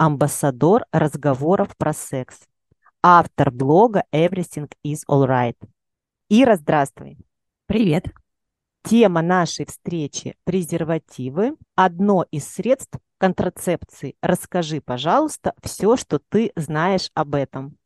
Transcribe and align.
амбассадор 0.00 0.86
разговоров 0.92 1.76
про 1.76 1.92
секс, 1.92 2.40
автор 3.02 3.50
блога 3.50 4.04
Everything 4.12 4.72
is 4.82 5.00
Alright. 5.06 5.58
Ира, 6.30 6.56
здравствуй. 6.56 7.18
Привет. 7.66 8.06
Тема 8.82 9.20
нашей 9.20 9.66
встречи– 9.66 10.36
презервативы. 10.44 11.54
Одно 11.74 12.24
из 12.30 12.48
средств 12.48 12.98
контрацепции. 13.18 14.16
Расскажи, 14.22 14.80
пожалуйста, 14.80 15.52
все, 15.62 15.98
что 15.98 16.18
ты 16.18 16.50
знаешь 16.56 17.10
об 17.12 17.34
этом. 17.34 17.76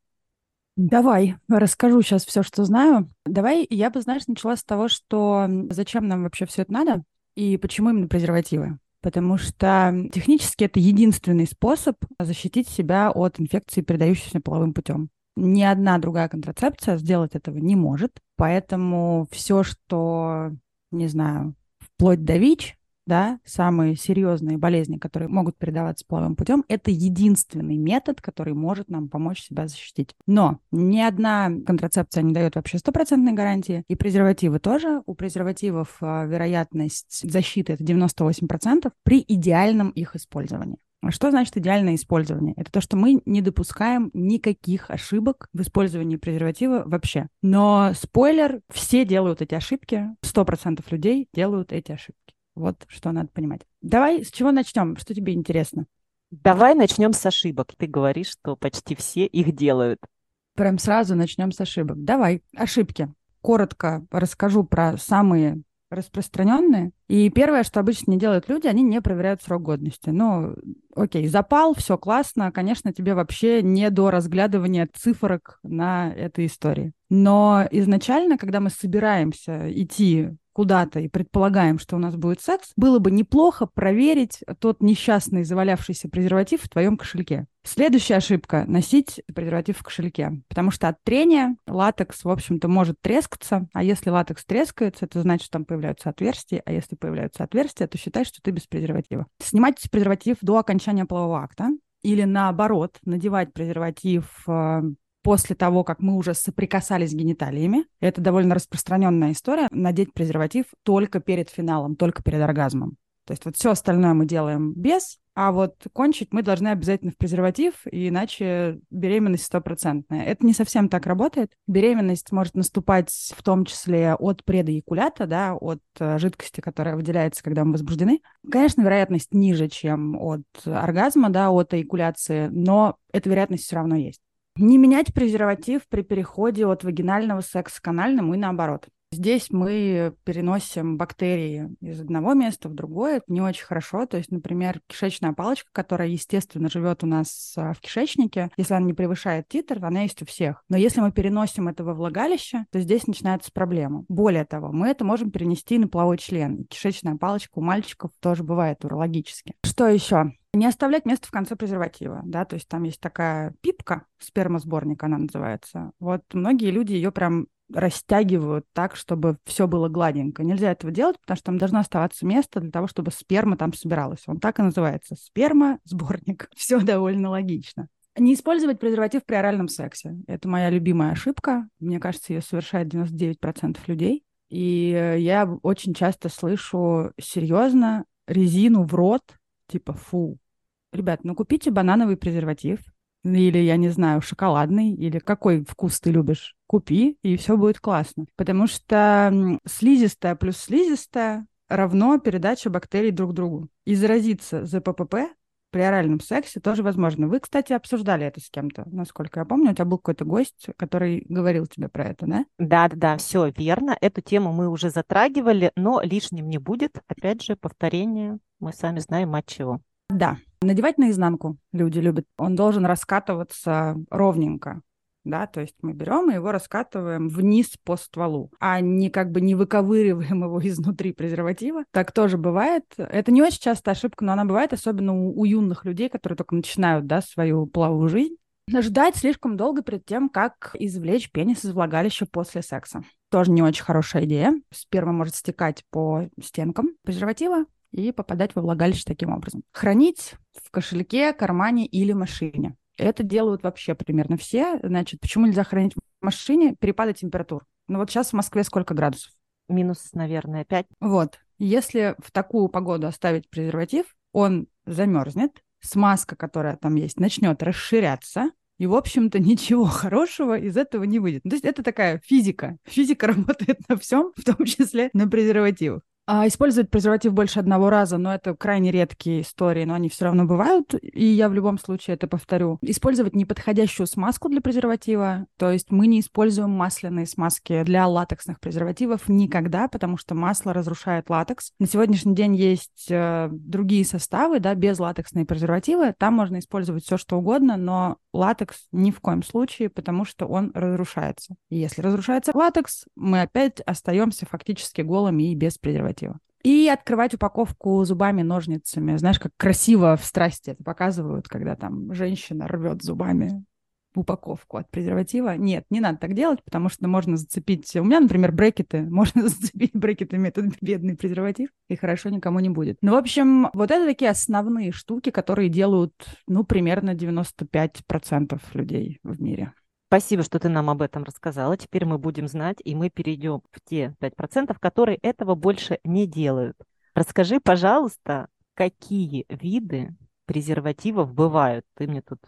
Давай, 0.77 1.35
расскажу 1.49 2.01
сейчас 2.03 2.25
все, 2.25 2.45
что 2.45 2.65
знаю. 2.65 3.11
Давай, 3.27 3.67
я 3.69 3.91
бы, 3.91 4.01
знаешь, 4.01 4.29
начала 4.29 4.55
с 4.55 4.63
того, 4.63 4.87
что 4.87 5.49
зачем 5.71 6.07
нам 6.07 6.23
вообще 6.23 6.47
все 6.47 6.63
это 6.63 6.73
надо 6.73 7.03
и 7.35 7.57
почему 7.57 7.91
именно 7.91 8.07
презервативы 8.07 8.79
потому 9.05 9.37
что 9.37 10.09
технически 10.15 10.65
это 10.65 10.81
единственный 10.81 11.47
способ 11.47 11.97
защитить 12.19 12.71
себя 12.71 13.11
от 13.11 13.39
инфекции, 13.39 13.83
передающейся 13.83 14.41
половым 14.41 14.73
путем. 14.73 15.11
Ни 15.37 15.63
одна 15.63 15.99
другая 15.99 16.27
контрацепция 16.31 16.97
сделать 16.97 17.35
этого 17.35 17.59
не 17.59 17.77
может, 17.77 18.13
поэтому 18.37 19.29
все, 19.31 19.63
что, 19.63 20.53
не 20.91 21.09
знаю, 21.09 21.55
вплоть 21.81 22.25
до 22.25 22.39
ВИЧ, 22.39 22.79
да, 23.07 23.39
самые 23.45 23.97
серьезные 23.97 24.59
болезни, 24.59 24.99
которые 24.99 25.29
могут 25.29 25.57
передаваться 25.57 26.05
половым 26.07 26.37
путем, 26.37 26.65
это 26.69 26.91
единственный 26.91 27.77
метод, 27.77 28.21
который 28.21 28.55
может 28.55 28.89
нам 28.89 29.09
помочь 29.09 29.43
себя 29.43 29.67
защитить. 29.67 30.15
Но 30.27 30.61
ни 30.71 31.01
одна 31.01 31.51
контрацепция 31.67 32.23
не 32.23 32.33
дает 32.33 32.57
вообще 32.57 32.79
стопроцентной 32.79 33.33
гарантии, 33.33 33.85
и 33.89 33.95
презервативы 33.95 34.59
тоже. 34.59 35.03
У 35.07 35.15
презервативов 35.15 35.97
а, 36.01 36.25
вероятность 36.25 37.31
защиты 37.31 37.75
это 37.75 37.85
98% 37.85 38.91
при 39.03 39.25
идеальном 39.27 39.91
их 39.91 40.17
использовании. 40.17 40.79
Что 41.11 41.31
значит 41.31 41.57
идеальное 41.57 41.97
использование? 41.97 42.55
Это 42.57 42.71
то, 42.73 42.81
что 42.81 42.97
мы 42.97 43.21
не 43.25 43.43
допускаем 43.43 44.11
никаких 44.15 44.91
ошибок 44.91 45.49
в 45.53 45.61
использовании 45.61 46.17
презерватива 46.17 46.83
вообще. 46.87 47.29
Но 47.43 47.93
спойлер, 47.95 48.61
все 48.73 49.05
делают 49.05 49.43
эти 49.43 49.55
ошибки, 49.55 50.09
100% 50.23 50.83
людей 50.91 51.29
делают 51.35 51.73
эти 51.73 51.93
ошибки. 51.93 52.34
Вот 52.55 52.85
что 52.89 53.13
надо 53.13 53.29
понимать. 53.29 53.63
Давай 53.83 54.25
с 54.25 54.31
чего 54.31 54.53
начнем? 54.53 54.97
Что 54.97 55.15
тебе 55.15 55.33
интересно? 55.35 55.87
Давай 56.31 56.75
начнем 56.75 57.13
с 57.13 57.25
ошибок. 57.27 57.73
Ты 57.77 57.87
говоришь, 57.87 58.31
что 58.31 58.57
почти 58.57 58.95
все 58.95 59.27
их 59.27 59.55
делают. 59.55 60.01
Прям 60.55 60.79
сразу 60.79 61.15
начнем 61.15 61.53
с 61.53 61.61
ошибок. 61.61 62.03
Давай, 62.05 62.43
ошибки. 62.57 63.13
Коротко 63.41 64.07
расскажу 64.11 64.65
про 64.65 64.97
самые 64.97 65.63
распространенные. 65.91 66.91
И 67.09 67.31
первое, 67.31 67.63
что 67.63 67.81
обычно 67.81 68.13
не 68.13 68.19
делают 68.19 68.49
люди, 68.49 68.67
они 68.67 68.83
не 68.83 69.01
проверяют 69.01 69.43
срок 69.43 69.63
годности. 69.63 70.11
Ну, 70.11 70.55
окей, 70.95 71.27
запал, 71.29 71.75
все 71.75 71.97
классно, 71.97 72.51
конечно, 72.53 72.93
тебе 72.93 73.15
вообще 73.15 73.63
не 73.63 73.91
до 73.91 74.11
разглядывания 74.11 74.89
цифрок 74.93 75.61
на 75.63 76.13
этой 76.13 76.47
истории. 76.47 76.93
Но 77.11 77.67
изначально, 77.71 78.39
когда 78.39 78.61
мы 78.61 78.71
собираемся 78.71 79.71
идти 79.73 80.31
куда-то 80.55 81.01
и 81.01 81.09
предполагаем, 81.09 81.79
что 81.79 81.97
у 81.97 81.99
нас 81.99 82.17
будет 82.17 82.41
секс, 82.41 82.73
было 82.77 82.99
бы 82.99 83.11
неплохо 83.11 83.67
проверить 83.67 84.41
тот 84.61 84.81
несчастный 84.81 85.45
завалявшийся 85.45 86.09
презерватив 86.09 86.63
в 86.63 86.69
твоем 86.71 86.97
кошельке. 86.97 87.47
Следующая 87.67 88.17
ошибка– 88.17 88.65
носить 88.67 89.23
презерватив 89.35 89.79
в 89.79 89.83
кошельке, 89.83 90.43
потому 90.49 90.71
что 90.71 90.89
от 90.89 91.03
трения 91.03 91.57
латекс, 91.67 92.25
в 92.25 92.31
общем-то, 92.31 92.69
может 92.69 93.01
трескаться, 93.01 93.69
а 93.73 93.83
если 93.83 94.11
латекс 94.11 94.45
трескается, 94.45 95.07
это 95.07 95.23
значит, 95.23 95.47
что 95.47 95.53
там 95.53 95.65
появляются 95.65 96.11
отверстия, 96.11 96.63
а 96.67 96.73
если 96.73 96.95
появляются 96.95 97.43
отверстия, 97.43 97.87
то 97.87 97.99
считай, 97.99 98.25
что 98.25 98.41
ты 98.43 98.51
без 98.51 98.67
презерватива. 98.67 99.27
Снимать 99.43 99.81
презерватив 99.91 100.37
до 100.43 100.59
окончания 100.59 101.07
полового 101.07 101.43
акта 101.43 101.71
или 102.03 102.25
наоборот, 102.25 102.99
надевать 103.07 103.55
презерватив 103.55 104.45
э, 104.47 104.83
после 105.25 105.57
того, 105.57 105.83
как 105.83 106.01
мы 106.01 106.15
уже 106.15 106.35
соприкасались 106.35 107.11
с 107.11 107.15
гениталиями. 107.15 107.87
Это 107.99 108.21
довольно 108.21 108.55
распространенная 108.55 109.33
история. 109.33 109.69
Надеть 109.73 110.13
презерватив 110.13 110.67
только 110.85 111.19
перед 111.19 111.49
финалом, 111.49 111.97
только 111.97 112.23
перед 112.23 112.41
оргазмом. 112.43 112.97
То 113.27 113.33
есть 113.33 113.45
вот 113.47 113.57
все 113.57 113.71
остальное 113.71 114.13
мы 114.13 114.27
делаем 114.27 114.75
без, 114.75 115.19
а 115.35 115.51
вот 115.51 115.77
кончить 115.95 116.29
мы 116.33 116.43
должны 116.43 116.69
обязательно 116.69 117.11
в 117.11 117.17
презерватив, 117.17 117.87
иначе 117.91 118.81
беременность 118.91 119.45
стопроцентная. 119.45 120.25
Это 120.25 120.45
не 120.45 120.53
совсем 120.53 120.91
так 120.91 121.07
работает. 121.07 121.51
Беременность 121.67 122.31
может 122.31 122.55
наступать 122.55 123.11
в 123.35 123.43
том 123.43 123.65
числе 123.65 124.15
от 124.15 124.45
предоякулята, 124.45 125.27
да, 125.27 125.55
от 125.55 125.81
э, 125.99 126.19
жидкости, 126.19 126.61
которая 126.61 126.97
выделяется, 126.97 127.43
когда 127.43 127.65
мы 127.65 127.73
возбуждены. 127.73 128.21
Конечно, 128.53 128.83
вероятность 128.83 129.33
ниже, 129.33 129.69
чем 129.69 130.17
от 130.17 130.45
оргазма, 130.67 131.31
да, 131.31 131.51
от 131.51 131.73
эякуляции, 131.73 132.49
но 132.53 132.99
эта 133.11 133.31
вероятность 133.31 133.65
все 133.65 133.77
равно 133.77 133.97
есть. 133.97 134.21
Не 134.57 134.79
менять 134.79 135.13
презерватив 135.13 135.83
при 135.89 136.03
переходе 136.03 136.67
от 136.67 136.85
вагинального 136.85 137.41
секса 137.41 137.83
к 137.83 137.89
анальному 137.89 138.35
и 138.35 138.39
наоборот. 138.39 138.89
Здесь 139.15 139.51
мы 139.51 140.13
переносим 140.25 140.97
бактерии 140.97 141.77
из 141.81 142.01
одного 142.01 142.35
места 142.35 142.69
в 142.69 142.75
другое. 142.75 143.19
Это 143.19 143.27
не 143.29 143.41
очень 143.41 143.65
хорошо. 143.65 144.07
То 144.07 144.17
есть, 144.17 144.33
например, 144.33 144.81
кишечная 144.89 145.33
палочка, 145.33 145.69
которая, 145.73 146.09
естественно, 146.09 146.69
живет 146.69 147.05
у 147.05 147.07
нас 147.07 147.55
а, 147.57 147.75
в 147.75 147.81
кишечнике, 147.81 148.51
если 148.57 148.75
она 148.75 148.87
не 148.87 148.93
превышает 148.93 149.47
титр, 149.49 149.79
она 149.85 150.01
есть 150.01 150.21
у 150.23 150.27
всех. 150.27 150.65
Но 150.69 150.77
если 150.77 151.01
мы 151.01 151.13
переносим 151.13 151.69
это 151.69 151.85
во 151.85 151.95
влагалище, 151.95 152.67
то 152.73 152.81
здесь 152.81 153.07
начинается 153.07 153.53
проблема. 153.53 154.05
Более 154.09 154.45
того, 154.45 154.73
мы 154.73 154.89
это 154.89 155.05
можем 155.05 155.31
перенести 155.31 155.79
на 155.79 155.87
половой 155.87 156.19
член. 156.19 156.65
кишечная 156.65 157.17
палочка 157.17 157.59
у 157.59 157.63
мальчиков 157.63 158.11
тоже 158.21 158.43
бывает 158.43 158.85
урологически. 158.85 159.55
Что 159.63 159.87
еще? 159.87 160.33
Не 160.55 160.67
оставлять 160.67 161.05
место 161.05 161.27
в 161.27 161.33
конце 161.33 161.57
презерватива, 161.57 162.23
да, 162.25 162.45
то 162.45 162.55
есть 162.55 162.69
там 162.69 162.85
есть 162.85 163.01
такая 163.01 163.55
пипка, 163.61 164.07
спермосборник 164.19 165.03
она 165.03 165.19
называется. 165.19 165.91
Вот 165.99 166.23
многие 166.33 166.71
люди 166.71 166.93
ее 166.93 167.11
прям 167.11 167.49
растягивают 167.73 168.65
так, 168.73 168.95
чтобы 168.95 169.39
все 169.45 169.67
было 169.67 169.89
гладенько. 169.89 170.45
Нельзя 170.45 170.71
этого 170.71 170.93
делать, 170.93 171.19
потому 171.21 171.37
что 171.37 171.47
там 171.47 171.59
должно 171.59 171.81
оставаться 171.81 172.25
место 172.25 172.61
для 172.61 172.71
того, 172.71 172.87
чтобы 172.87 173.11
сперма 173.11 173.57
там 173.57 173.73
собиралась. 173.73 174.23
Он 174.27 174.39
так 174.39 174.61
и 174.61 174.63
называется. 174.63 175.17
Сперма, 175.19 175.81
сборник. 175.85 176.49
Все 176.55 176.79
довольно 176.79 177.31
логично. 177.31 177.89
Не 178.17 178.35
использовать 178.35 178.79
презерватив 178.79 179.25
при 179.25 179.35
оральном 179.35 179.69
сексе. 179.69 180.17
Это 180.29 180.47
моя 180.47 180.71
любимая 180.71 181.13
ошибка. 181.13 181.69
Мне 181.81 181.99
кажется, 181.99 182.33
ее 182.33 182.43
совершает 182.43 182.95
99% 182.95 183.79
людей. 183.89 184.25
И 184.51 185.17
я 185.19 185.53
очень 185.63 185.95
часто 185.95 186.29
слышу 186.29 187.13
серьезно 187.21 188.05
резину 188.29 188.85
в 188.85 188.95
рот, 188.95 189.23
типа 189.67 189.95
фу, 189.95 190.39
Ребят, 190.95 191.25
ну 191.25 191.35
купите 191.35 191.73
банановый 191.73 192.17
презерватив, 192.17 192.79
или, 193.25 193.59
я 193.59 193.77
не 193.77 193.89
знаю, 193.89 194.21
шоколадный, 194.23 194.93
или 194.93 195.19
какой 195.19 195.65
вкус 195.65 195.99
ты 195.99 196.11
любишь, 196.11 196.55
купи, 196.69 197.19
и 197.23 197.37
все 197.37 197.57
будет 197.57 197.81
классно. 197.81 198.27
Потому 198.37 198.69
что 198.69 199.59
слизистая 199.67 200.37
плюс 200.37 200.57
слизистая 200.59 201.47
равно 201.69 202.19
передача 202.19 202.71
бактерий 202.71 203.11
друг 203.11 203.33
другу. 203.33 203.69
И 203.85 203.97
заразиться 203.97 204.65
ЗППП 204.65 205.15
при 205.71 205.81
оральном 205.81 206.21
сексе 206.21 206.61
тоже 206.61 206.85
возможно. 206.85 207.27
Вы, 207.27 207.41
кстати, 207.41 207.73
обсуждали 207.73 208.25
это 208.25 208.41
с 208.41 208.49
кем-то, 208.49 208.85
насколько 208.87 209.41
я 209.41 209.47
помню. 209.47 209.73
У 209.73 209.75
тебя 209.75 209.87
был 209.87 209.99
какой-то 209.99 210.25
гость, 210.25 210.69
который 210.77 211.27
говорил 211.29 211.67
тебе 211.67 211.89
про 211.89 212.05
это, 212.05 212.27
да? 212.27 212.45
Да, 212.61 212.89
да, 212.89 212.97
да, 212.97 213.17
все 213.17 213.51
верно. 213.57 213.97
Эту 214.01 214.21
тему 214.21 214.53
мы 214.53 214.69
уже 214.69 214.91
затрагивали, 214.91 215.73
но 215.75 216.01
лишним 216.01 216.49
не 216.49 216.59
будет. 216.59 217.01
Опять 217.09 217.43
же, 217.43 217.57
повторение. 217.57 218.39
Мы 218.61 218.73
сами 218.73 219.01
знаем 219.01 219.35
от 219.35 219.47
чего. 219.47 219.81
Да, 220.09 220.39
надевать 220.61 220.99
наизнанку 220.99 221.57
люди 221.73 221.99
любят. 221.99 222.27
Он 222.37 222.57
должен 222.57 222.87
раскатываться 222.87 223.97
ровненько. 224.11 224.83
Да, 225.25 225.47
то 225.47 225.63
есть 225.63 225.77
мы 225.81 225.95
берем 225.95 226.31
и 226.31 226.35
его 226.35 226.53
раскатываем 226.53 227.31
вниз 227.31 227.79
по 227.83 227.97
стволу, 227.97 228.53
а 228.61 228.81
не 228.81 229.09
как 229.09 229.31
бы 229.31 229.41
не 229.41 229.55
выковыриваем 229.55 230.45
его 230.45 230.61
изнутри 230.69 231.13
презерватива. 231.13 231.85
Так 231.93 232.13
тоже 232.13 232.37
бывает. 232.37 232.85
Это 232.99 233.33
не 233.33 233.43
очень 233.43 233.61
часто 233.61 233.93
ошибка, 233.93 234.25
но 234.25 234.33
она 234.33 234.45
бывает, 234.45 234.75
особенно 234.75 235.15
у, 235.15 235.41
у 235.41 235.45
юных 235.47 235.87
людей, 235.87 236.11
которые 236.11 236.37
только 236.37 236.55
начинают, 236.55 237.07
да, 237.07 237.23
свою 237.23 237.67
половую 237.67 238.09
жизнь. 238.11 238.37
Ждать 238.71 239.17
слишком 239.17 239.57
долго 239.57 239.83
перед 239.83 240.05
тем, 240.05 240.29
как 240.29 240.75
извлечь 240.79 241.31
пенис 241.31 241.65
из 241.65 241.73
влагалища 241.73 242.27
после 242.27 242.63
секса. 242.63 243.03
Тоже 243.31 243.51
не 243.51 243.63
очень 243.63 243.85
хорошая 243.85 244.25
идея. 244.25 244.55
Сперма 244.73 245.13
может 245.13 245.35
стекать 245.35 245.85
по 245.91 246.29
стенкам 246.41 246.91
презерватива, 247.03 247.65
и 247.95 248.11
попадать 248.11 248.55
во 248.55 248.63
влагалище 248.63 249.05
таким 249.07 249.31
образом. 249.33 249.63
Хранить 249.73 250.35
в 250.53 250.71
кошельке, 250.71 251.33
кармане 251.33 251.87
или 251.87 252.13
машине. 252.13 252.77
Это 252.97 253.23
делают 253.23 253.63
вообще 253.63 253.95
примерно 253.95 254.37
все. 254.37 254.81
Значит, 254.83 255.21
почему 255.21 255.47
нельзя 255.47 255.63
хранить 255.63 255.95
в 255.95 256.25
машине? 256.25 256.75
Перепады 256.79 257.13
температур. 257.13 257.65
Ну 257.87 257.99
вот 257.99 258.11
сейчас 258.11 258.31
в 258.31 258.33
Москве 258.33 258.65
сколько 258.65 258.95
градусов? 258.95 259.33
Минус, 259.69 260.11
наверное, 260.13 260.65
5. 260.65 260.87
Вот. 261.01 261.39
Если 261.59 262.17
в 262.19 262.33
такую 262.33 262.69
погоду 262.69 263.07
оставить 263.07 263.49
презерватив, 263.49 264.07
он 264.33 264.67
замерзнет, 264.87 265.63
смазка, 265.81 266.35
которая 266.35 266.77
там 266.77 266.97
есть, 266.97 267.21
начнет 267.21 267.63
расширяться, 267.63 268.51
и, 268.79 268.87
в 268.87 268.95
общем-то, 268.95 269.39
ничего 269.39 269.85
хорошего 269.85 270.59
из 270.59 270.77
этого 270.77 271.05
не 271.05 271.21
выйдет. 271.21 271.45
То 271.45 271.53
есть 271.53 271.65
это 271.65 271.85
такая 271.85 272.21
физика. 272.25 272.77
Физика 272.85 273.27
работает 273.29 273.89
на 273.89 273.97
всем, 273.97 274.33
в 274.37 274.45
том 274.45 274.67
числе 274.67 275.11
на 275.13 275.29
презервативах. 275.29 276.03
А 276.27 276.47
использовать 276.47 276.91
презерватив 276.91 277.35
больше 277.35 277.61
одного 277.61 277.91
раза, 277.91 278.17
но 278.17 278.33
это 278.33 278.55
крайне 278.55 278.91
редкие 278.91 279.43
истории, 279.43 279.85
но 279.85 279.93
они 279.93 280.09
все 280.09 280.25
равно 280.25 280.47
бывают, 280.47 280.95
и 281.03 281.27
я 281.27 281.51
в 281.51 281.55
любом 281.55 281.79
случае 281.79 282.15
это 282.15 282.27
повторю. 282.27 282.79
Использовать 282.81 283.35
неподходящую 283.35 284.07
смазку 284.07 284.49
для 284.49 284.63
презерватива, 284.63 285.47
то 285.59 285.71
есть 285.71 285.91
мы 285.91 286.07
не 286.07 286.21
используем 286.21 286.71
масляные 286.71 287.27
смазки 287.27 287.83
для 287.83 288.07
латексных 288.07 288.59
презервативов 288.59 289.29
никогда, 289.29 289.87
потому 289.87 290.17
что 290.17 290.35
масло 290.35 290.73
разрушает 290.73 291.29
латекс. 291.29 291.73
На 291.79 291.87
сегодняшний 291.87 292.35
день 292.35 292.57
есть 292.57 293.07
э, 293.11 293.51
другие 293.53 294.07
составы, 294.07 294.61
да, 294.61 294.75
без 294.75 294.99
латексные 294.99 295.45
презервативы, 295.45 296.15
там 296.19 296.33
можно 296.33 296.59
использовать 296.59 297.05
все 297.05 297.19
что 297.19 297.37
угодно, 297.37 297.77
но 297.77 298.17
латекс 298.33 298.87
ни 298.93 299.11
в 299.11 299.21
коем 299.21 299.43
случае, 299.43 299.91
потому 299.91 300.25
что 300.25 300.47
он 300.47 300.73
разрушается. 300.75 301.55
И 301.69 301.77
если 301.77 302.01
разрушается 302.01 302.53
латекс, 302.55 303.05
мы 303.15 303.43
опять 303.43 303.83
остаемся 303.83 304.47
фактически 304.47 305.03
голыми 305.03 305.53
и 305.53 305.55
без 305.55 305.77
презерватива. 305.77 306.14
И 306.63 306.89
открывать 306.89 307.35
упаковку 307.35 308.03
зубами, 308.05 308.41
ножницами. 308.41 309.17
Знаешь, 309.17 309.39
как 309.39 309.53
красиво 309.57 310.17
в 310.17 310.25
страсти 310.25 310.71
это 310.71 310.83
показывают, 310.83 311.47
когда 311.47 311.77
там 311.77 312.15
женщина 312.15 312.67
рвет 312.67 313.03
зубами 313.03 313.65
упаковку 314.15 314.77
от 314.77 314.91
презерватива. 314.91 315.57
Нет, 315.57 315.85
не 315.91 316.01
надо 316.01 316.19
так 316.19 316.35
делать, 316.35 316.63
потому 316.65 316.89
что 316.89 317.09
можно 317.09 317.37
зацепить... 317.37 317.95
У 317.97 318.05
меня, 318.05 318.21
например, 318.21 318.53
брекеты. 318.53 319.03
Можно 319.11 319.49
зацепить 319.49 319.91
брекетами 319.95 320.49
этот 320.49 320.67
бедный 320.81 321.17
презерватив, 321.17 321.71
и 321.89 321.97
хорошо 321.97 322.31
никому 322.31 322.61
не 322.61 322.71
будет. 322.71 322.99
Ну, 323.03 323.13
в 323.13 323.17
общем, 323.17 323.69
вот 323.75 323.91
это 323.91 324.07
такие 324.07 324.31
основные 324.31 324.93
штуки, 324.93 325.31
которые 325.31 325.69
делают, 325.69 326.15
ну, 326.47 326.65
примерно 326.65 327.15
95% 327.15 328.61
людей 328.75 329.19
в 329.23 329.41
мире. 329.41 329.73
Спасибо, 330.15 330.45
что 330.45 330.61
ты 330.61 330.69
нам 330.69 330.91
об 330.91 331.03
этом 331.03 331.25
рассказала. 331.25 331.77
Теперь 331.77 332.05
мы 332.05 332.19
будем 332.19 332.47
знать, 332.47 332.77
и 332.85 332.95
мы 332.95 333.11
перейдем 333.11 333.63
в 333.73 333.81
те 333.85 334.15
5%, 334.21 334.77
которые 334.79 335.19
этого 335.23 335.57
больше 335.57 335.99
не 336.05 336.29
делают. 336.29 336.77
Расскажи, 337.17 337.59
пожалуйста, 337.59 338.47
какие 338.75 339.45
виды 339.49 340.15
презервативов 340.47 341.35
бывают? 341.35 341.85
Ты 341.97 342.07
мне 342.07 342.23
тут 342.23 342.39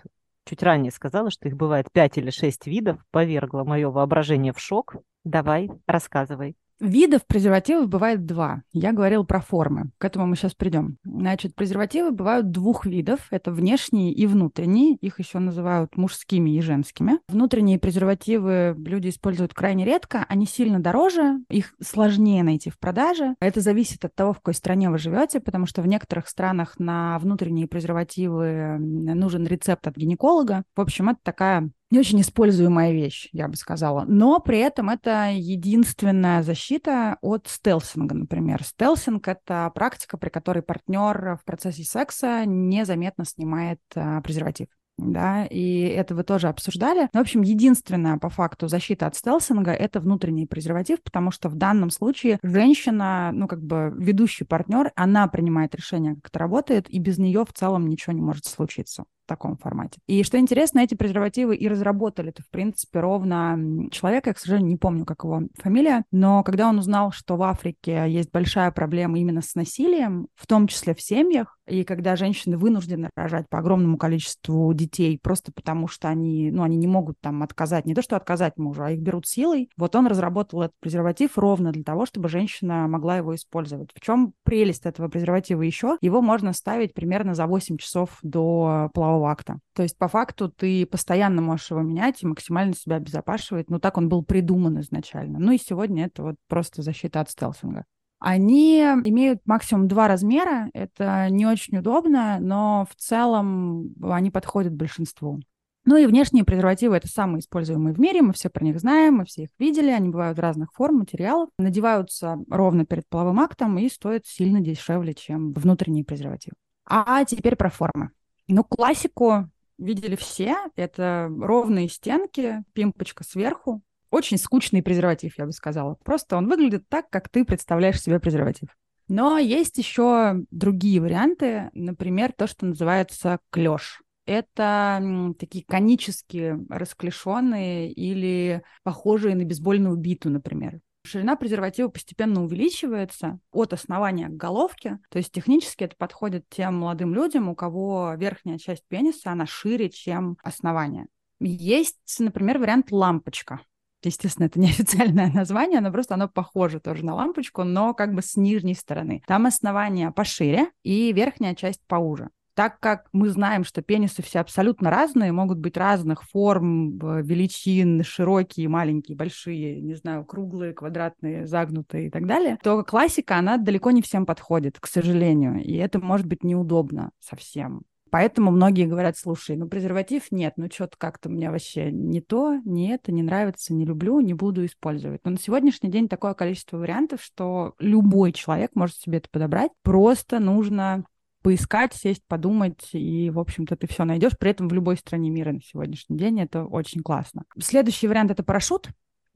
чуть 0.44 0.62
ранее 0.62 0.92
сказала, 0.92 1.32
что 1.32 1.48
их 1.48 1.56
бывает 1.56 1.90
5 1.90 2.18
или 2.18 2.30
6 2.30 2.68
видов, 2.68 3.04
повергла 3.10 3.64
мое 3.64 3.90
воображение 3.90 4.52
в 4.52 4.60
шок. 4.60 4.94
Давай, 5.24 5.68
рассказывай. 5.88 6.54
Видов 6.80 7.26
презервативов 7.26 7.88
бывает 7.88 8.26
два. 8.26 8.62
Я 8.72 8.92
говорил 8.92 9.24
про 9.24 9.40
формы. 9.40 9.90
К 9.98 10.04
этому 10.04 10.26
мы 10.26 10.36
сейчас 10.36 10.54
придем. 10.54 10.98
Значит, 11.04 11.54
презервативы 11.54 12.10
бывают 12.10 12.50
двух 12.50 12.84
видов. 12.84 13.26
Это 13.30 13.50
внешние 13.50 14.12
и 14.12 14.26
внутренние. 14.26 14.96
Их 14.96 15.18
еще 15.18 15.38
называют 15.38 15.96
мужскими 15.96 16.50
и 16.56 16.60
женскими. 16.60 17.18
Внутренние 17.28 17.78
презервативы 17.78 18.74
люди 18.78 19.08
используют 19.08 19.54
крайне 19.54 19.84
редко. 19.84 20.26
Они 20.28 20.46
сильно 20.46 20.78
дороже. 20.78 21.38
Их 21.48 21.74
сложнее 21.82 22.42
найти 22.42 22.68
в 22.70 22.78
продаже. 22.78 23.36
Это 23.40 23.60
зависит 23.60 24.04
от 24.04 24.14
того, 24.14 24.34
в 24.34 24.36
какой 24.36 24.54
стране 24.54 24.90
вы 24.90 24.98
живете, 24.98 25.40
потому 25.40 25.66
что 25.66 25.80
в 25.80 25.86
некоторых 25.86 26.28
странах 26.28 26.74
на 26.78 27.18
внутренние 27.20 27.66
презервативы 27.66 28.76
нужен 28.78 29.46
рецепт 29.46 29.86
от 29.86 29.96
гинеколога. 29.96 30.64
В 30.74 30.80
общем, 30.82 31.08
это 31.08 31.20
такая 31.22 31.70
не 31.90 31.98
очень 31.98 32.20
используемая 32.20 32.92
вещь, 32.92 33.28
я 33.32 33.48
бы 33.48 33.56
сказала. 33.56 34.04
Но 34.06 34.40
при 34.40 34.58
этом 34.58 34.90
это 34.90 35.30
единственная 35.32 36.42
защита 36.42 37.18
от 37.20 37.46
стелсинга, 37.48 38.14
например. 38.14 38.64
Стелсинг— 38.64 39.28
это 39.28 39.70
практика, 39.74 40.18
при 40.18 40.28
которой 40.28 40.62
партнер 40.62 41.38
в 41.40 41.44
процессе 41.44 41.84
секса 41.84 42.44
незаметно 42.44 43.24
снимает 43.24 43.80
а, 43.94 44.20
презерватив 44.20 44.68
да, 44.98 45.44
и 45.46 45.80
это 45.82 46.14
вы 46.14 46.22
тоже 46.22 46.48
обсуждали. 46.48 47.08
В 47.12 47.18
общем, 47.18 47.42
единственная 47.42 48.18
по 48.18 48.30
факту 48.30 48.68
защита 48.68 49.06
от 49.06 49.14
стелсинга— 49.14 49.70
это 49.72 50.00
внутренний 50.00 50.46
презерватив, 50.46 51.02
потому 51.02 51.30
что 51.30 51.48
в 51.48 51.54
данном 51.54 51.90
случае 51.90 52.38
женщина, 52.42 53.30
ну, 53.32 53.46
как 53.46 53.62
бы 53.62 53.92
ведущий 53.96 54.44
партнер, 54.44 54.92
она 54.96 55.28
принимает 55.28 55.74
решение, 55.74 56.14
как 56.14 56.28
это 56.28 56.38
работает, 56.38 56.88
и 56.88 56.98
без 56.98 57.18
нее 57.18 57.44
в 57.44 57.52
целом 57.52 57.88
ничего 57.88 58.14
не 58.14 58.22
может 58.22 58.46
случиться 58.46 59.04
в 59.26 59.28
таком 59.28 59.56
формате. 59.56 59.98
И 60.06 60.22
что 60.22 60.38
интересно, 60.38 60.78
эти 60.78 60.94
презервативы 60.94 61.56
и 61.56 61.68
разработали 61.68 62.28
это, 62.28 62.42
в 62.42 62.48
принципе, 62.48 63.00
ровно 63.00 63.90
человека, 63.90 64.30
я, 64.30 64.34
к 64.34 64.38
сожалению, 64.38 64.70
не 64.70 64.76
помню, 64.76 65.04
как 65.04 65.24
его 65.24 65.42
фамилия, 65.56 66.04
но 66.12 66.44
когда 66.44 66.68
он 66.68 66.78
узнал, 66.78 67.10
что 67.10 67.36
в 67.36 67.42
Африке 67.42 68.04
есть 68.08 68.30
большая 68.32 68.70
проблема 68.70 69.18
именно 69.18 69.42
с 69.42 69.56
насилием, 69.56 70.28
в 70.36 70.46
том 70.46 70.68
числе 70.68 70.94
в 70.94 71.00
семьях, 71.00 71.58
и 71.66 71.82
когда 71.82 72.14
женщины 72.14 72.56
вынуждены 72.56 73.10
рожать 73.16 73.48
по 73.48 73.58
огромному 73.58 73.98
количеству 73.98 74.72
детей 74.72 75.18
просто 75.20 75.50
потому, 75.52 75.88
что 75.88 76.08
они, 76.08 76.50
ну, 76.52 76.62
они 76.62 76.76
не 76.76 76.86
могут 76.86 77.20
там 77.20 77.42
отказать, 77.42 77.86
не 77.86 77.94
то 77.94 78.02
что 78.02 78.16
отказать 78.16 78.56
мужу, 78.56 78.84
а 78.84 78.92
их 78.92 79.00
берут 79.00 79.26
силой, 79.26 79.68
вот 79.76 79.96
он 79.96 80.06
разработал 80.06 80.62
этот 80.62 80.76
презерватив 80.80 81.36
ровно 81.36 81.72
для 81.72 81.82
того, 81.82 82.06
чтобы 82.06 82.28
женщина 82.28 82.86
могла 82.86 83.16
его 83.16 83.34
использовать. 83.34 83.90
В 83.94 84.00
чем 84.00 84.32
прелесть 84.44 84.86
этого 84.86 85.08
презерватива 85.08 85.62
еще? 85.62 85.96
Его 86.00 86.22
можно 86.22 86.52
ставить 86.52 86.94
примерно 86.94 87.34
за 87.34 87.46
8 87.46 87.78
часов 87.78 88.18
до 88.22 88.90
полового 88.94 89.15
полового 89.16 89.30
акта. 89.30 89.58
То 89.74 89.82
есть 89.82 89.96
по 89.98 90.08
факту 90.08 90.48
ты 90.48 90.86
постоянно 90.86 91.42
можешь 91.42 91.70
его 91.70 91.80
менять 91.80 92.22
и 92.22 92.26
максимально 92.26 92.74
себя 92.74 92.96
обезопашивать. 92.96 93.70
Ну, 93.70 93.78
так 93.78 93.96
он 93.96 94.08
был 94.08 94.22
придуман 94.22 94.80
изначально. 94.80 95.38
Ну 95.38 95.52
и 95.52 95.58
сегодня 95.58 96.06
это 96.06 96.22
вот 96.22 96.36
просто 96.48 96.82
защита 96.82 97.20
от 97.20 97.30
стелсинга. 97.30 97.84
Они 98.18 98.80
имеют 98.80 99.40
максимум 99.44 99.88
два 99.88 100.08
размера. 100.08 100.70
Это 100.72 101.28
не 101.30 101.46
очень 101.46 101.78
удобно, 101.78 102.38
но 102.40 102.86
в 102.90 102.96
целом 102.96 103.94
они 104.02 104.30
подходят 104.30 104.74
большинству. 104.74 105.40
Ну 105.88 105.96
и 105.96 106.06
внешние 106.06 106.44
презервативы— 106.44 106.96
это 106.96 107.06
самые 107.06 107.40
используемые 107.40 107.94
в 107.94 108.00
мире, 108.00 108.20
мы 108.20 108.32
все 108.32 108.50
про 108.50 108.64
них 108.64 108.80
знаем, 108.80 109.18
мы 109.18 109.24
все 109.24 109.44
их 109.44 109.50
видели, 109.56 109.90
они 109.90 110.08
бывают 110.08 110.36
разных 110.36 110.72
форм, 110.72 110.96
материалов, 110.96 111.48
надеваются 111.60 112.38
ровно 112.50 112.84
перед 112.84 113.08
половым 113.08 113.38
актом 113.38 113.78
и 113.78 113.88
стоят 113.88 114.26
сильно 114.26 114.60
дешевле, 114.60 115.14
чем 115.14 115.52
внутренние 115.52 116.04
презервативы. 116.04 116.56
А 116.86 117.24
теперь 117.24 117.54
про 117.54 117.70
формы. 117.70 118.10
Ну, 118.48 118.64
классику 118.64 119.50
видели 119.78 120.16
все. 120.16 120.56
Это 120.76 121.28
ровные 121.40 121.88
стенки, 121.88 122.64
пимпочка 122.72 123.24
сверху. 123.24 123.82
Очень 124.10 124.38
скучный 124.38 124.82
презерватив, 124.82 125.36
я 125.38 125.46
бы 125.46 125.52
сказала. 125.52 125.96
Просто 126.04 126.36
он 126.36 126.48
выглядит 126.48 126.88
так, 126.88 127.10
как 127.10 127.28
ты 127.28 127.44
представляешь 127.44 128.00
себе 128.00 128.20
презерватив. 128.20 128.68
Но 129.08 129.38
есть 129.38 129.78
еще 129.78 130.36
другие 130.50 131.00
варианты, 131.00 131.70
например, 131.74 132.32
то, 132.32 132.46
что 132.46 132.66
называется 132.66 133.38
клеш. 133.50 134.02
Это 134.24 135.00
такие 135.38 135.64
конические, 135.64 136.64
расклешенные 136.68 137.92
или 137.92 138.62
похожие 138.82 139.36
на 139.36 139.44
бейсбольную 139.44 139.96
биту, 139.96 140.30
например. 140.30 140.80
Ширина 141.06 141.36
презерватива 141.36 141.88
постепенно 141.88 142.42
увеличивается 142.42 143.38
от 143.52 143.72
основания 143.72 144.28
к 144.28 144.36
головке. 144.36 144.98
То 145.10 145.18
есть 145.18 145.32
технически 145.32 145.84
это 145.84 145.96
подходит 145.96 146.44
тем 146.50 146.74
молодым 146.78 147.14
людям, 147.14 147.48
у 147.48 147.54
кого 147.54 148.14
верхняя 148.16 148.58
часть 148.58 148.84
пениса, 148.88 149.30
она 149.30 149.46
шире, 149.46 149.88
чем 149.88 150.36
основание. 150.42 151.06
Есть, 151.40 152.16
например, 152.18 152.58
вариант 152.58 152.90
лампочка. 152.90 153.60
Естественно, 154.02 154.46
это 154.46 154.60
не 154.60 154.68
официальное 154.70 155.30
название, 155.32 155.80
но 155.80 155.90
просто 155.90 156.14
оно 156.14 156.28
похоже 156.28 156.80
тоже 156.80 157.04
на 157.04 157.14
лампочку, 157.14 157.64
но 157.64 157.94
как 157.94 158.14
бы 158.14 158.22
с 158.22 158.36
нижней 158.36 158.74
стороны. 158.74 159.22
Там 159.26 159.46
основание 159.46 160.10
пошире 160.12 160.70
и 160.82 161.12
верхняя 161.12 161.54
часть 161.54 161.80
поуже. 161.86 162.30
Так 162.56 162.80
как 162.80 163.08
мы 163.12 163.28
знаем, 163.28 163.64
что 163.64 163.82
пенисы 163.82 164.22
все 164.22 164.40
абсолютно 164.40 164.88
разные, 164.90 165.30
могут 165.30 165.58
быть 165.58 165.76
разных 165.76 166.22
форм, 166.22 166.96
величин, 167.22 168.02
широкие, 168.02 168.66
маленькие, 168.66 169.14
большие, 169.14 169.82
не 169.82 169.94
знаю, 169.94 170.24
круглые, 170.24 170.72
квадратные, 170.72 171.46
загнутые 171.46 172.06
и 172.06 172.10
так 172.10 172.26
далее, 172.26 172.58
то 172.62 172.82
классика, 172.82 173.36
она 173.36 173.58
далеко 173.58 173.90
не 173.90 174.00
всем 174.00 174.24
подходит, 174.24 174.80
к 174.80 174.86
сожалению. 174.86 175.62
И 175.62 175.74
это 175.74 175.98
может 175.98 176.26
быть 176.26 176.44
неудобно 176.44 177.10
совсем. 177.20 177.82
Поэтому 178.08 178.50
многие 178.50 178.86
говорят, 178.86 179.18
слушай, 179.18 179.54
ну 179.56 179.68
презерватив 179.68 180.30
нет, 180.30 180.54
ну 180.56 180.68
что-то 180.72 180.96
как-то 180.96 181.28
мне 181.28 181.50
вообще 181.50 181.92
не 181.92 182.22
то, 182.22 182.58
не 182.64 182.88
это, 182.88 183.12
не 183.12 183.22
нравится, 183.22 183.74
не 183.74 183.84
люблю, 183.84 184.20
не 184.20 184.32
буду 184.32 184.64
использовать. 184.64 185.20
Но 185.24 185.32
на 185.32 185.38
сегодняшний 185.38 185.90
день 185.90 186.08
такое 186.08 186.32
количество 186.32 186.78
вариантов, 186.78 187.20
что 187.20 187.74
любой 187.78 188.32
человек 188.32 188.70
может 188.74 188.96
себе 188.96 189.18
это 189.18 189.28
подобрать. 189.30 189.72
Просто 189.82 190.38
нужно 190.38 191.04
поискать, 191.46 191.94
сесть, 191.94 192.24
подумать, 192.26 192.88
и, 192.92 193.30
в 193.30 193.38
общем-то, 193.38 193.76
ты 193.76 193.86
все 193.86 194.02
найдешь. 194.02 194.36
При 194.36 194.50
этом 194.50 194.68
в 194.68 194.72
любой 194.72 194.96
стране 194.96 195.30
мира 195.30 195.52
на 195.52 195.62
сегодняшний 195.62 196.18
день 196.18 196.40
это 196.40 196.64
очень 196.64 197.04
классно. 197.04 197.44
Следующий 197.60 198.08
вариант— 198.08 198.30
это 198.32 198.42
парашют. 198.42 198.88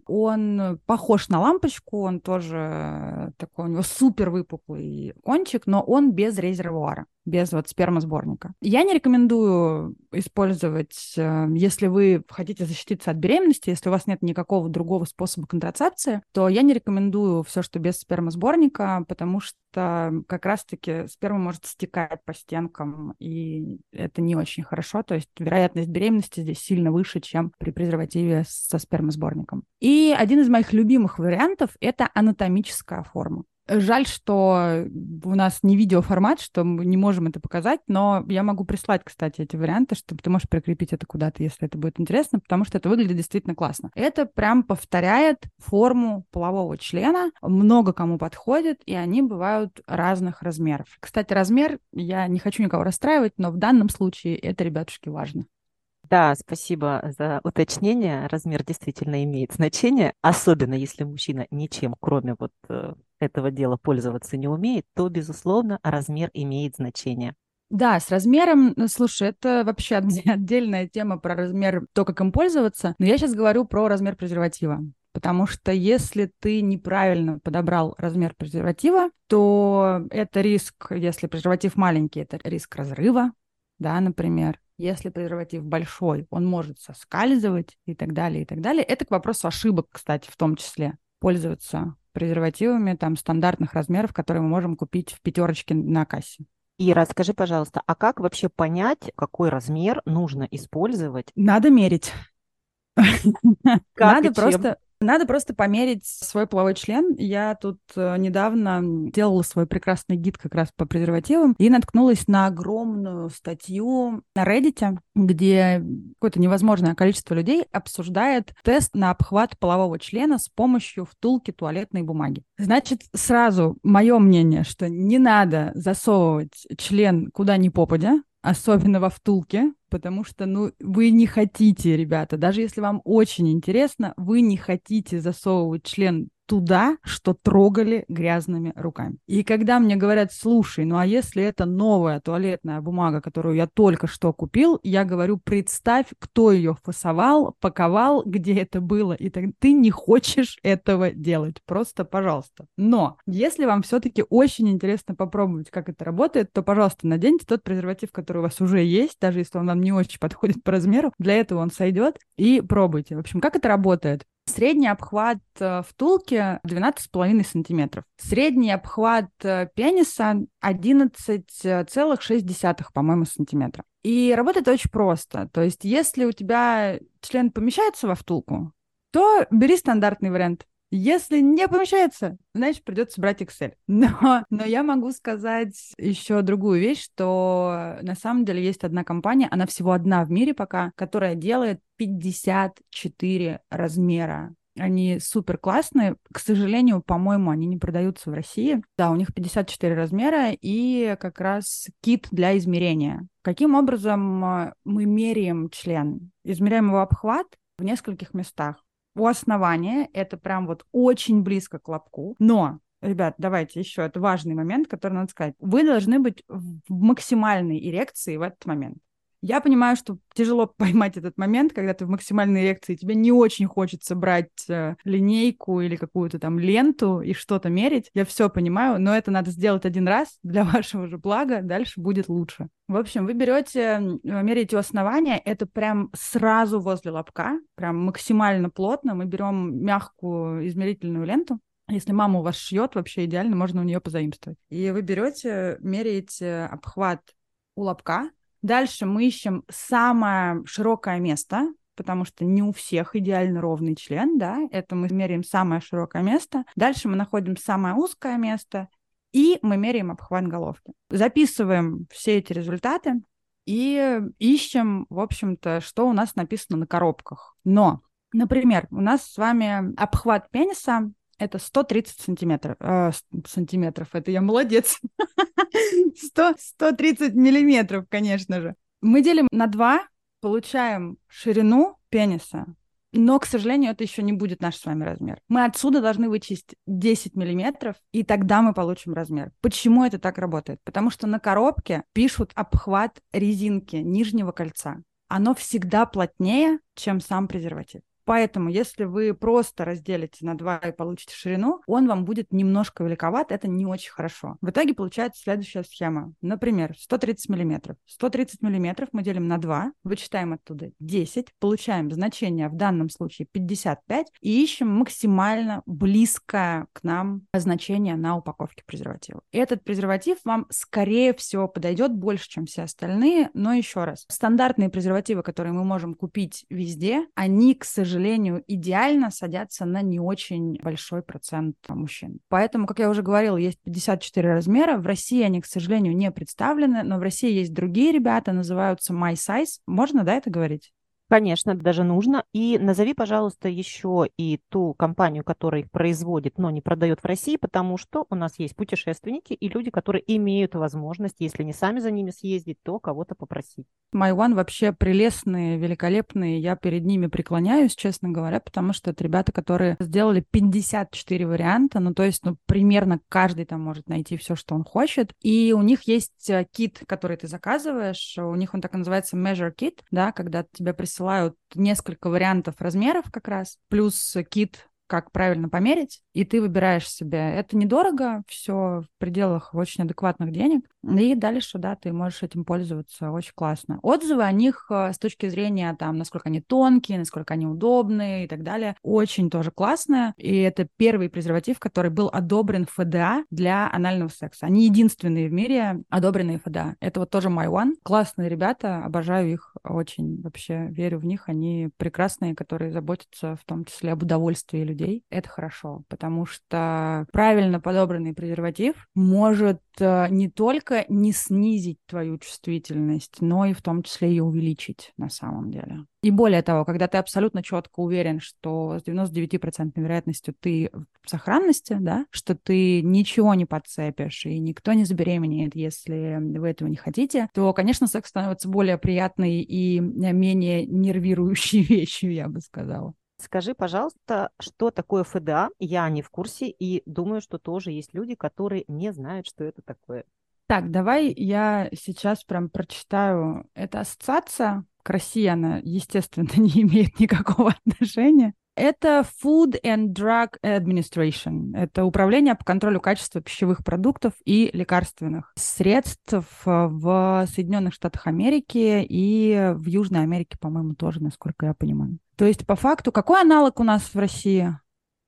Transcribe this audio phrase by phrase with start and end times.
[0.08, 6.36] Он похож на лампочку, он тоже такой, у него супер выпуклый кончик, но он без
[6.36, 8.52] резервуара без вот спермосборника.
[8.60, 14.22] Я не рекомендую использовать, э, если вы хотите защититься от беременности, если у вас нет
[14.22, 19.56] никакого другого способа контрацепции, то я не рекомендую все, что без спермосборника, потому что
[20.26, 25.02] как раз-таки сперма может стекать по стенкам, и это не очень хорошо.
[25.02, 29.62] То есть вероятность беременности здесь сильно выше, чем при презервативе со спермосборником.
[29.78, 33.44] И один из моих любимых вариантов— это анатомическая форма.
[33.72, 34.84] Жаль, что
[35.22, 39.42] у нас не видеоформат, что мы не можем это показать, но я могу прислать, кстати,
[39.42, 42.88] эти варианты, чтобы ты можешь прикрепить это куда-то, если это будет интересно, потому что это
[42.88, 43.90] выглядит действительно классно.
[43.94, 50.88] Это прям повторяет форму полового члена, много кому подходит, и они бывают разных размеров.
[50.98, 55.44] Кстати, размер, я не хочу никого расстраивать, но в данном случае это, ребятушки, важно.
[56.10, 58.26] Да, спасибо за уточнение.
[58.26, 64.48] Размер действительно имеет значение, особенно если мужчина ничем, кроме вот э, этого дела пользоваться не
[64.48, 67.34] умеет, то, безусловно, размер имеет значение.
[67.70, 72.96] Да, с размером, ну, слушай, это вообще отдельная тема про размер, то, как им пользоваться.
[72.98, 74.80] Но я сейчас говорю про размер презерватива.
[75.12, 82.38] Потому что если ты неправильно подобрал размер презерватива, то это риск, если презерватив маленький, это
[82.42, 83.30] риск разрыва,
[83.78, 84.60] да, например.
[84.80, 88.82] Если презерватив большой, он может соскальзывать и так далее, и так далее.
[88.82, 90.96] Это к вопросу ошибок, кстати, в том числе.
[91.18, 96.46] Пользоваться презервативами там стандартных размеров, которые мы можем купить в пятерочке на кассе.
[96.78, 101.30] И расскажи, пожалуйста, а как вообще понять, какой размер нужно использовать?
[101.36, 102.14] Надо мерить.
[103.98, 107.14] Надо просто надо просто померить свой половой член.
[107.16, 108.80] Я тут э, недавно
[109.10, 114.98] делала свой прекрасный гид как раз по презервативам и наткнулась на огромную статью на Reddit,
[115.14, 115.82] где
[116.14, 122.42] какое-то невозможное количество людей обсуждает тест на обхват полового члена с помощью втулки туалетной бумаги.
[122.58, 129.72] Значит, сразу мое мнение, что не надо засовывать член куда ни попадя, особенно во втулке,
[129.88, 135.20] потому что, ну, вы не хотите, ребята, даже если вам очень интересно, вы не хотите
[135.20, 139.18] засовывать член туда, что трогали грязными руками.
[139.28, 144.08] И когда мне говорят, слушай, ну а если это новая туалетная бумага, которую я только
[144.08, 149.72] что купил, я говорю, представь, кто ее фасовал, паковал, где это было, и так ты
[149.72, 152.66] не хочешь этого делать, просто пожалуйста.
[152.76, 158.10] Но если вам все-таки очень интересно попробовать, как это работает, то, пожалуйста, наденьте тот презерватив,
[158.10, 161.34] который у вас уже есть, даже если он вам не очень подходит по размеру, для
[161.34, 163.14] этого он сойдет, и пробуйте.
[163.14, 164.24] В общем, как это работает?
[164.50, 168.04] Средний обхват э, втулки 12,5 сантиметров.
[168.16, 173.84] Средний обхват э, пениса 11,6, по-моему, сантиметра.
[174.02, 175.48] И работает очень просто.
[175.52, 178.72] То есть, если у тебя член помещается во втулку,
[179.12, 180.66] то бери стандартный вариант.
[180.90, 183.74] Если не помещается, значит, придется брать Excel.
[183.86, 189.48] Но, но я могу сказать еще другую вещь, что на самом деле есть одна компания,
[189.50, 196.16] она всего одна в мире пока, которая делает 54 размера они супер классные.
[196.32, 198.82] К сожалению, по-моему, они не продаются в России.
[198.96, 203.26] Да, у них 54 размера и как раз кит для измерения.
[203.42, 206.30] Каким образом э, мы меряем член?
[206.44, 207.46] Измеряем его обхват
[207.78, 208.82] в нескольких местах
[209.14, 214.54] у основания, это прям вот очень близко к лобку, но Ребят, давайте еще, это важный
[214.54, 215.54] момент, который надо сказать.
[215.58, 218.98] Вы должны быть в максимальной эрекции в этот момент.
[219.42, 223.66] Я понимаю, что тяжело поймать этот момент, когда ты в максимальной реакции, тебе не очень
[223.66, 228.10] хочется брать э, линейку или какую-то там ленту и что-то мерить.
[228.14, 232.28] Я все понимаю, но это надо сделать один раз для вашего же блага, дальше будет
[232.28, 232.68] лучше.
[232.88, 239.14] В общем, вы берете, меряете у основания, это прям сразу возле лобка, прям максимально плотно.
[239.14, 244.00] Мы берем мягкую измерительную ленту, если мама у вас шьет, вообще идеально, можно у нее
[244.00, 244.58] позаимствовать.
[244.68, 247.20] И вы берете, меряете обхват
[247.74, 248.30] у лобка,
[248.62, 254.60] Дальше мы ищем самое широкое место, потому что не у всех идеально ровный член, да,
[254.70, 256.64] это мы меряем самое широкое место.
[256.76, 258.88] Дальше мы находим самое узкое место,
[259.32, 260.92] и мы меряем обхват головки.
[261.08, 263.20] Записываем все эти результаты
[263.66, 267.56] и ищем, в общем-то, что у нас написано на коробках.
[267.64, 268.00] Но,
[268.32, 272.76] например, у нас с вами обхват пениса это 130 сантиметров.
[272.80, 273.12] Э,
[273.46, 275.00] сантиметров, это я молодец.
[276.16, 278.74] 100, 130 миллиметров, конечно же.
[279.00, 280.00] Мы делим на 2,
[280.40, 282.66] получаем ширину пениса,
[283.12, 285.40] но, к сожалению, это еще не будет наш с вами размер.
[285.48, 289.50] Мы отсюда должны вычесть 10 миллиметров, и тогда мы получим размер.
[289.60, 290.80] Почему это так работает?
[290.84, 295.02] Потому что на коробке пишут обхват резинки нижнего кольца.
[295.28, 298.02] Оно всегда плотнее, чем сам презерватив.
[298.30, 303.50] Поэтому, если вы просто разделите на два и получите ширину, он вам будет немножко великоват,
[303.50, 304.56] это не очень хорошо.
[304.60, 306.32] В итоге получается следующая схема.
[306.40, 307.96] Например, 130 миллиметров.
[308.06, 314.28] 130 миллиметров мы делим на 2, вычитаем оттуда 10, получаем значение в данном случае 55
[314.40, 319.40] и ищем максимально близкое к нам значение на упаковке презерватива.
[319.50, 325.42] Этот презерватив вам, скорее всего, подойдет больше, чем все остальные, но еще раз, стандартные презервативы,
[325.42, 328.19] которые мы можем купить везде, они, к сожалению,
[328.66, 332.40] идеально садятся на не очень большой процент мужчин.
[332.48, 334.98] Поэтому, как я уже говорила, есть 54 размера.
[334.98, 339.34] В России они, к сожалению, не представлены, но в России есть другие ребята, называются My
[339.34, 339.80] Size.
[339.86, 340.92] Можно, да, это говорить?
[341.30, 342.44] Конечно, даже нужно.
[342.52, 347.56] И назови, пожалуйста, еще и ту компанию, которая их производит, но не продает в России,
[347.56, 352.10] потому что у нас есть путешественники и люди, которые имеют возможность, если не сами за
[352.10, 353.86] ними съездить, то кого-то попросить.
[354.12, 356.58] One вообще прелестные, великолепные.
[356.58, 362.12] Я перед ними преклоняюсь, честно говоря, потому что это ребята, которые сделали 54 варианта, ну
[362.12, 365.32] то есть ну, примерно каждый там может найти все, что он хочет.
[365.42, 369.72] И у них есть э, кит, который ты заказываешь, у них он так называется Measure
[369.72, 375.68] Kit, да, когда тебе присылают присылают несколько вариантов размеров как раз, плюс кит как правильно
[375.68, 377.38] померить, и ты выбираешь себе.
[377.38, 380.88] Это недорого, все в пределах очень адекватных денег.
[381.02, 383.98] И дальше, да, ты можешь этим пользоваться очень классно.
[384.02, 388.48] Отзывы о них э, с точки зрения, там, насколько они тонкие, насколько они удобные и
[388.48, 390.34] так далее, очень тоже классные.
[390.36, 394.66] И это первый презерватив, который был одобрен ФДА для анального секса.
[394.66, 396.96] Они единственные в мире одобренные ФДА.
[397.00, 397.94] Это вот тоже My One.
[398.02, 401.48] Классные ребята, обожаю их очень, вообще верю в них.
[401.48, 407.26] Они прекрасные, которые заботятся в том числе об удовольствии людей людей, это хорошо, потому что
[407.32, 414.02] правильно подобранный презерватив может э, не только не снизить твою чувствительность, но и в том
[414.02, 416.04] числе и увеличить на самом деле.
[416.22, 420.90] И более того, когда ты абсолютно четко уверен, что с 99% вероятностью ты
[421.22, 426.88] в сохранности, да, что ты ничего не подцепишь и никто не забеременеет, если вы этого
[426.88, 433.14] не хотите, то, конечно, секс становится более приятной и менее нервирующей вещью, я бы сказала.
[433.40, 435.70] Скажи, пожалуйста, что такое ФДА?
[435.78, 439.82] Я не в курсе и думаю, что тоже есть люди, которые не знают, что это
[439.82, 440.24] такое.
[440.66, 443.68] Так, давай я сейчас прям прочитаю.
[443.74, 448.54] Это ассоциация к России, она, естественно, не имеет никакого отношения.
[448.80, 451.76] Это Food and Drug Administration.
[451.76, 456.32] Это управление по контролю качества пищевых продуктов и лекарственных средств
[456.64, 462.16] в Соединенных Штатах Америки и в Южной Америке, по-моему, тоже, насколько я понимаю.
[462.36, 464.74] То есть, по факту, какой аналог у нас в России?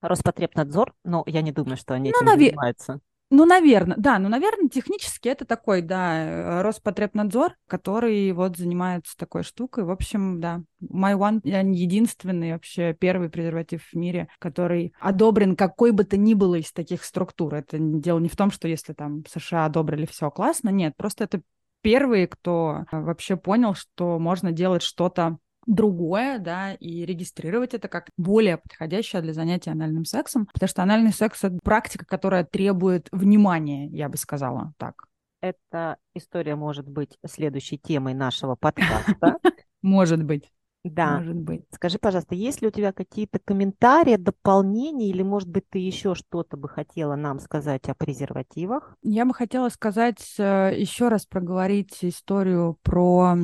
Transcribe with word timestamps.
Роспотребнадзор, 0.01 0.95
но 1.05 1.23
я 1.27 1.43
не 1.43 1.53
думаю, 1.53 1.77
что 1.77 1.93
они 1.93 2.11
ну, 2.11 2.17
этим 2.17 2.27
навер... 2.27 2.47
занимаются. 2.53 3.01
Ну, 3.35 3.47
наверное, 3.47 3.97
да, 3.97 4.19
ну, 4.19 4.29
наверное, 4.29 4.69
технически 4.69 5.27
это 5.27 5.47
такой, 5.47 5.81
да, 5.81 6.23
э, 6.23 6.61
Роспотребнадзор, 6.61 7.55
который 7.67 8.31
вот 8.33 8.59
занимается 8.59 9.17
такой 9.17 9.43
штукой. 9.43 9.85
В 9.85 9.91
общем, 9.91 10.39
да, 10.39 10.61
My 10.83 11.17
One 11.17 11.41
единственный 11.43 12.53
вообще 12.53 12.93
первый 12.93 13.31
презерватив 13.31 13.85
в 13.91 13.97
мире, 13.97 14.29
который 14.39 14.93
одобрен 15.01 15.57
какой 15.57 15.93
бы 15.93 16.05
то 16.05 16.19
ни 16.19 16.35
было 16.35 16.57
из 16.57 16.73
таких 16.73 17.05
структур. 17.05 17.55
Это 17.55 17.79
дело 17.79 18.19
не 18.19 18.29
в 18.29 18.37
том, 18.37 18.51
что 18.51 18.69
если 18.69 18.93
там 18.93 19.25
США 19.27 19.65
одобрили 19.65 20.05
все 20.05 20.31
классно, 20.31 20.69
нет, 20.69 20.95
просто 20.99 21.25
это 21.25 21.41
первые, 21.81 22.27
кто 22.27 22.85
э, 22.93 23.01
вообще 23.01 23.39
понял, 23.39 23.75
что 23.75 24.19
можно 24.19 24.53
делать 24.53 24.83
что-то 24.83 25.39
другое, 25.67 26.39
да, 26.39 26.75
и 26.75 27.05
регистрировать 27.05 27.75
это 27.75 27.89
как 27.89 28.09
более 28.17 28.59
подходящее 28.59 29.23
для 29.23 29.33
занятия 29.33 29.71
анальным 29.71 30.05
сексом, 30.05 30.47
потому 30.53 30.69
что 30.69 30.83
анальный 30.83 31.13
секс— 31.13 31.39
это 31.45 31.59
практика, 31.63 32.05
которая 32.05 32.45
требует 32.45 33.09
внимания, 33.13 33.87
я 33.89 34.09
бы 34.09 34.17
сказала 34.17 34.75
так. 34.79 34.95
Эта 35.41 35.97
история 36.15 36.55
может 36.55 36.89
быть 36.89 37.19
следующей 37.27 37.77
темой 37.77 38.15
нашего 38.15 38.55
подкаста. 38.55 39.39
Может 39.83 40.23
быть. 40.23 40.53
Да. 40.85 41.19
Может 41.19 41.37
быть. 41.37 41.65
Скажи, 41.73 41.99
пожалуйста, 41.99 42.35
есть 42.35 42.61
ли 42.61 42.69
у 42.69 42.71
тебя 42.71 42.93
какие-то 42.93 43.39
комментарии, 43.39 44.17
дополнения, 44.17 45.11
или, 45.11 45.23
может 45.23 45.49
быть, 45.49 45.69
ты 45.69 45.79
еще 45.79 46.15
что-то 46.15 46.57
бы 46.57 46.69
хотела 46.69 47.15
нам 47.15 47.39
сказать 47.39 47.89
о 47.89 47.95
презервативах? 47.95 48.97
Я 49.03 49.25
бы 49.25 49.33
хотела 49.33 49.69
сказать, 49.69 50.35
э, 50.39 50.73
еще 50.77 51.09
раз 51.09 51.27
проговорить 51.27 51.99
историю 52.03 52.79
про 52.83 53.37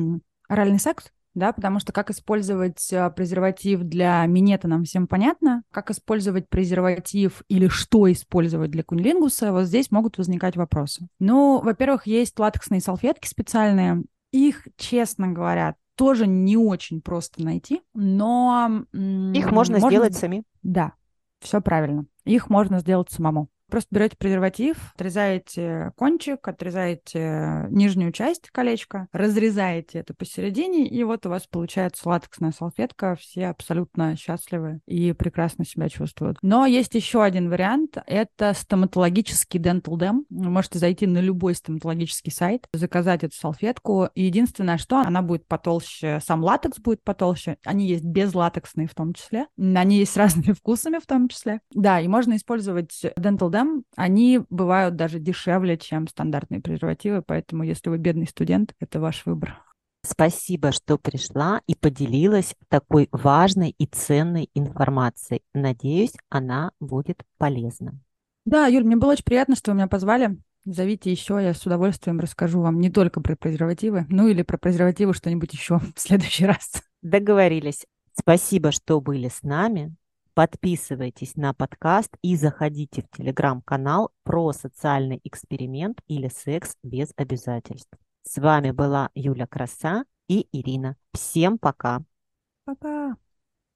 оральный 0.49 0.79
секс, 0.79 1.11
да, 1.39 1.51
потому 1.53 1.79
что 1.79 1.91
как 1.91 2.11
использовать 2.11 2.91
а, 2.93 3.09
презерватив 3.09 3.81
для 3.81 4.25
минета 4.25 4.67
нам 4.67 4.83
всем 4.83 5.07
понятно, 5.07 5.63
как 5.71 5.89
использовать 5.89 6.47
презерватив 6.49 7.41
или 7.47 7.67
что 7.67 8.11
использовать 8.11 8.71
для 8.71 8.83
кунилингуса, 8.83 9.51
вот 9.51 9.65
здесь 9.65 9.89
могут 9.89 10.17
возникать 10.17 10.55
вопросы. 10.55 11.07
Ну, 11.19 11.61
во-первых, 11.61 12.05
есть 12.05 12.37
латексные 12.37 12.81
салфетки 12.81 13.27
специальные, 13.27 14.03
их, 14.31 14.67
честно 14.77 15.29
говоря, 15.29 15.75
тоже 15.95 16.27
не 16.27 16.55
очень 16.55 17.01
просто 17.01 17.43
найти, 17.43 17.81
но... 17.93 18.85
Их 18.93 19.51
можно, 19.51 19.79
можно 19.79 19.79
сделать 19.79 20.15
сами. 20.15 20.43
Да, 20.61 20.93
все 21.39 21.61
правильно. 21.61 22.05
Их 22.25 22.49
можно 22.49 22.79
сделать 22.79 23.09
самому. 23.11 23.49
Просто 23.69 23.89
берете 23.91 24.17
презерватив, 24.17 24.77
отрезаете 24.95 25.91
кончик, 25.95 26.47
отрезаете 26.47 27.67
нижнюю 27.69 28.11
часть 28.11 28.49
колечка, 28.49 29.07
разрезаете 29.11 29.99
это 29.99 30.13
посередине, 30.13 30.87
и 30.87 31.03
вот 31.03 31.25
у 31.25 31.29
вас 31.29 31.47
получается 31.47 32.07
латексная 32.09 32.51
салфетка. 32.51 33.15
Все 33.19 33.47
абсолютно 33.47 34.15
счастливы 34.15 34.81
и 34.85 35.13
прекрасно 35.13 35.65
себя 35.65 35.89
чувствуют. 35.89 36.37
Но 36.41 36.65
есть 36.65 36.95
еще 36.95 37.23
один 37.23 37.49
вариант. 37.49 37.97
Это 38.07 38.53
стоматологический 38.53 39.59
Dental 39.59 39.97
Dam. 39.97 40.23
Вы 40.29 40.49
можете 40.49 40.79
зайти 40.79 41.05
на 41.05 41.19
любой 41.19 41.55
стоматологический 41.55 42.31
сайт, 42.31 42.67
заказать 42.73 43.23
эту 43.23 43.35
салфетку. 43.35 44.09
И 44.15 44.23
единственное, 44.23 44.77
что 44.77 44.99
она 44.99 45.21
будет 45.21 45.47
потолще, 45.47 46.19
сам 46.25 46.43
латекс 46.43 46.79
будет 46.79 47.03
потолще. 47.03 47.57
Они 47.65 47.87
есть 47.87 48.03
безлатексные 48.03 48.87
в 48.87 48.95
том 48.95 49.13
числе. 49.13 49.47
Они 49.57 49.97
есть 49.97 50.13
с 50.13 50.17
разными 50.17 50.53
вкусами 50.57 50.97
в 50.97 51.05
том 51.05 51.27
числе. 51.27 51.61
Да, 51.71 52.01
и 52.01 52.07
можно 52.07 52.35
использовать 52.35 53.05
Dental 53.17 53.49
Dam 53.49 53.58
годам, 53.59 53.83
они 53.95 54.41
бывают 54.49 54.95
даже 54.95 55.19
дешевле, 55.19 55.77
чем 55.77 56.07
стандартные 56.07 56.61
презервативы, 56.61 57.21
поэтому 57.21 57.63
если 57.63 57.89
вы 57.89 57.97
бедный 57.97 58.27
студент, 58.27 58.73
это 58.79 58.99
ваш 58.99 59.25
выбор. 59.25 59.61
Спасибо, 60.05 60.71
что 60.71 60.97
пришла 60.97 61.61
и 61.67 61.75
поделилась 61.75 62.55
такой 62.69 63.09
важной 63.11 63.75
и 63.77 63.85
ценной 63.85 64.49
информацией. 64.53 65.41
Надеюсь, 65.53 66.13
она 66.29 66.71
будет 66.79 67.23
полезна. 67.37 67.99
Да, 68.45 68.67
Юль, 68.67 68.85
мне 68.85 68.95
было 68.95 69.11
очень 69.11 69.25
приятно, 69.25 69.55
что 69.55 69.71
вы 69.71 69.77
меня 69.77 69.87
позвали. 69.87 70.37
Зовите 70.65 71.11
еще, 71.11 71.39
я 71.41 71.53
с 71.53 71.65
удовольствием 71.65 72.19
расскажу 72.19 72.61
вам 72.61 72.79
не 72.79 72.89
только 72.89 73.21
про 73.21 73.35
презервативы, 73.35 74.05
ну 74.09 74.27
или 74.27 74.41
про 74.41 74.57
презервативы 74.57 75.13
что-нибудь 75.13 75.53
еще 75.53 75.79
в 75.95 75.99
следующий 75.99 76.45
раз. 76.45 76.81
Договорились. 77.01 77.85
Спасибо, 78.13 78.71
что 78.71 78.99
были 79.01 79.29
с 79.29 79.43
нами. 79.43 79.95
Подписывайтесь 80.39 81.35
на 81.35 81.53
подкаст 81.53 82.15
и 82.21 82.37
заходите 82.37 83.01
в 83.01 83.09
телеграм-канал 83.17 84.13
про 84.23 84.53
социальный 84.53 85.19
эксперимент 85.25 85.99
или 86.07 86.29
секс 86.29 86.77
без 86.81 87.11
обязательств. 87.17 87.91
С 88.23 88.37
вами 88.37 88.71
была 88.71 89.09
Юля 89.15 89.47
Краса 89.47 90.05
и 90.29 90.47
Ирина. 90.53 90.95
Всем 91.11 91.57
пока! 91.57 92.05
Пока! 92.63 93.17